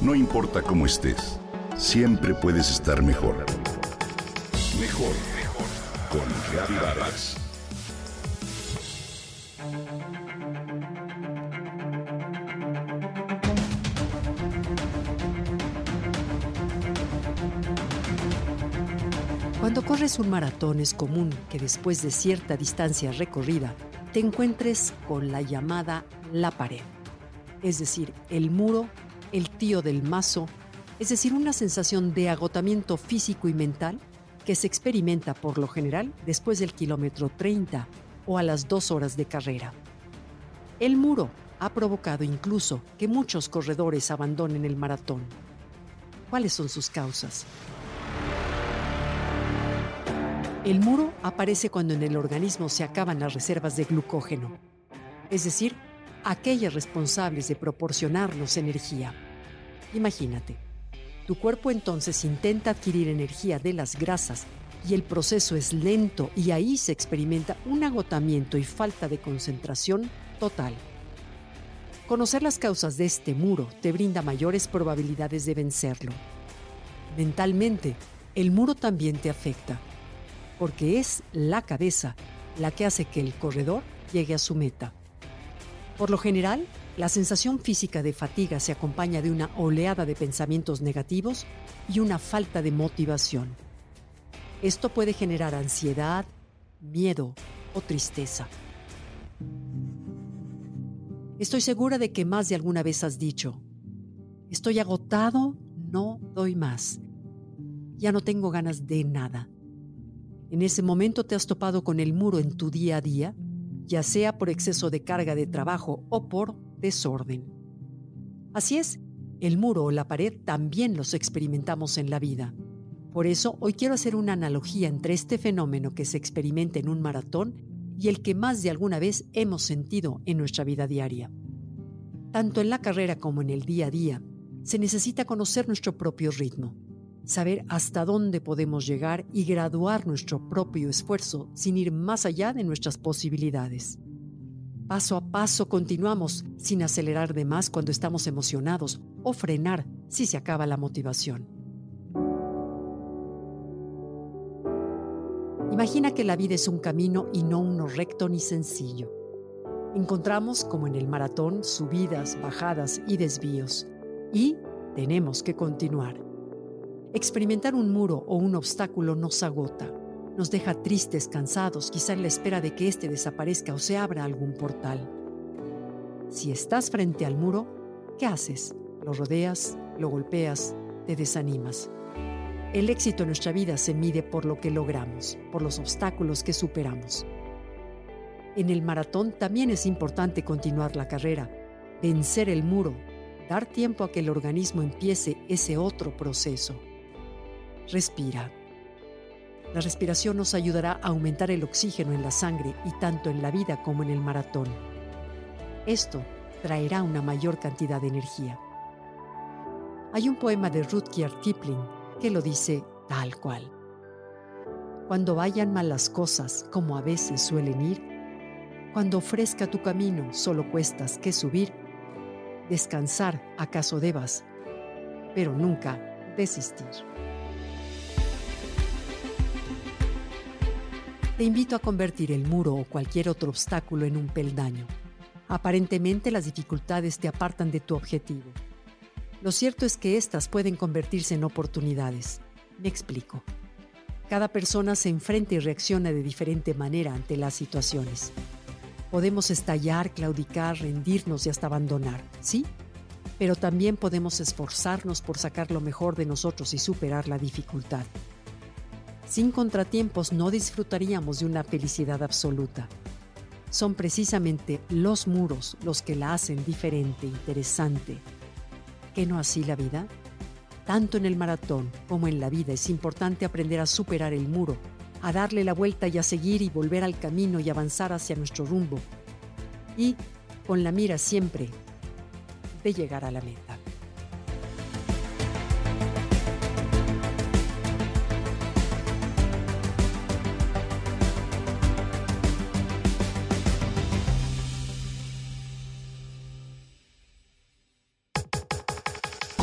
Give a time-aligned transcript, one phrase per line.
[0.00, 1.38] No importa cómo estés,
[1.76, 3.44] siempre puedes estar mejor.
[4.80, 5.66] Mejor, mejor.
[6.08, 7.36] Con Reavivadas.
[19.60, 23.74] Cuando corres un maratón es común que después de cierta distancia recorrida
[24.14, 26.80] te encuentres con la llamada la pared,
[27.62, 28.88] es decir, el muro,
[29.32, 30.46] el tío del mazo,
[30.98, 33.98] es decir, una sensación de agotamiento físico y mental
[34.44, 37.86] que se experimenta por lo general después del kilómetro 30
[38.26, 39.72] o a las dos horas de carrera.
[40.78, 45.22] El muro ha provocado incluso que muchos corredores abandonen el maratón.
[46.30, 47.44] ¿Cuáles son sus causas?
[50.64, 54.58] El muro aparece cuando en el organismo se acaban las reservas de glucógeno,
[55.30, 55.74] es decir,
[56.24, 59.14] aquellas responsables de proporcionarnos energía.
[59.94, 60.56] Imagínate,
[61.26, 64.46] tu cuerpo entonces intenta adquirir energía de las grasas
[64.88, 70.10] y el proceso es lento y ahí se experimenta un agotamiento y falta de concentración
[70.38, 70.74] total.
[72.06, 76.12] Conocer las causas de este muro te brinda mayores probabilidades de vencerlo.
[77.16, 77.94] Mentalmente,
[78.34, 79.78] el muro también te afecta
[80.58, 82.14] porque es la cabeza
[82.58, 84.92] la que hace que el corredor llegue a su meta.
[86.00, 90.80] Por lo general, la sensación física de fatiga se acompaña de una oleada de pensamientos
[90.80, 91.44] negativos
[91.92, 93.54] y una falta de motivación.
[94.62, 96.24] Esto puede generar ansiedad,
[96.80, 97.34] miedo
[97.74, 98.48] o tristeza.
[101.38, 103.60] Estoy segura de que más de alguna vez has dicho,
[104.48, 106.98] estoy agotado, no doy más.
[107.98, 109.50] Ya no tengo ganas de nada.
[110.48, 113.34] En ese momento te has topado con el muro en tu día a día,
[113.90, 117.44] ya sea por exceso de carga de trabajo o por desorden.
[118.54, 119.00] Así es,
[119.40, 122.54] el muro o la pared también los experimentamos en la vida.
[123.12, 127.02] Por eso hoy quiero hacer una analogía entre este fenómeno que se experimenta en un
[127.02, 127.56] maratón
[127.98, 131.28] y el que más de alguna vez hemos sentido en nuestra vida diaria.
[132.30, 134.22] Tanto en la carrera como en el día a día,
[134.62, 136.76] se necesita conocer nuestro propio ritmo
[137.24, 142.64] saber hasta dónde podemos llegar y graduar nuestro propio esfuerzo sin ir más allá de
[142.64, 143.98] nuestras posibilidades.
[144.88, 150.36] Paso a paso continuamos sin acelerar de más cuando estamos emocionados o frenar si se
[150.36, 151.46] acaba la motivación.
[155.70, 159.10] Imagina que la vida es un camino y no uno recto ni sencillo.
[159.94, 163.86] Encontramos, como en el maratón, subidas, bajadas y desvíos.
[164.32, 164.56] Y
[164.94, 166.29] tenemos que continuar.
[167.12, 169.92] Experimentar un muro o un obstáculo nos agota,
[170.36, 174.22] nos deja tristes, cansados, quizá en la espera de que éste desaparezca o se abra
[174.22, 175.10] algún portal.
[176.28, 177.66] Si estás frente al muro,
[178.16, 178.76] ¿qué haces?
[179.04, 181.90] Lo rodeas, lo golpeas, te desanimas.
[182.72, 186.52] El éxito en nuestra vida se mide por lo que logramos, por los obstáculos que
[186.52, 187.26] superamos.
[188.54, 191.50] En el maratón también es importante continuar la carrera,
[192.00, 192.94] vencer el muro,
[193.48, 196.78] dar tiempo a que el organismo empiece ese otro proceso.
[197.92, 198.52] Respira.
[199.74, 203.50] La respiración nos ayudará a aumentar el oxígeno en la sangre y tanto en la
[203.50, 204.68] vida como en el maratón.
[205.86, 206.22] Esto
[206.62, 208.58] traerá una mayor cantidad de energía.
[210.12, 211.82] Hay un poema de Rudyard Kipling
[212.20, 213.62] que lo dice tal cual.
[215.08, 218.00] Cuando vayan mal las cosas, como a veces suelen ir,
[218.92, 221.72] cuando ofrezca tu camino solo cuestas que subir,
[222.68, 224.44] descansar acaso debas,
[225.34, 225.98] pero nunca
[226.36, 226.86] desistir.
[231.40, 234.86] Te invito a convertir el muro o cualquier otro obstáculo en un peldaño.
[235.48, 238.50] Aparentemente las dificultades te apartan de tu objetivo.
[239.40, 242.42] Lo cierto es que éstas pueden convertirse en oportunidades.
[242.78, 243.42] Me explico.
[244.28, 248.32] Cada persona se enfrenta y reacciona de diferente manera ante las situaciones.
[249.10, 252.66] Podemos estallar, claudicar, rendirnos y hasta abandonar, ¿sí?
[253.38, 258.04] Pero también podemos esforzarnos por sacar lo mejor de nosotros y superar la dificultad.
[259.30, 262.88] Sin contratiempos no disfrutaríamos de una felicidad absoluta.
[263.70, 268.18] Son precisamente los muros los que la hacen diferente, interesante.
[269.14, 270.08] ¿Qué no así la vida?
[270.84, 274.76] Tanto en el maratón como en la vida es importante aprender a superar el muro,
[275.22, 278.66] a darle la vuelta y a seguir y volver al camino y avanzar hacia nuestro
[278.66, 278.98] rumbo.
[279.96, 280.16] Y
[280.66, 281.68] con la mira siempre
[282.82, 283.69] de llegar a la meta.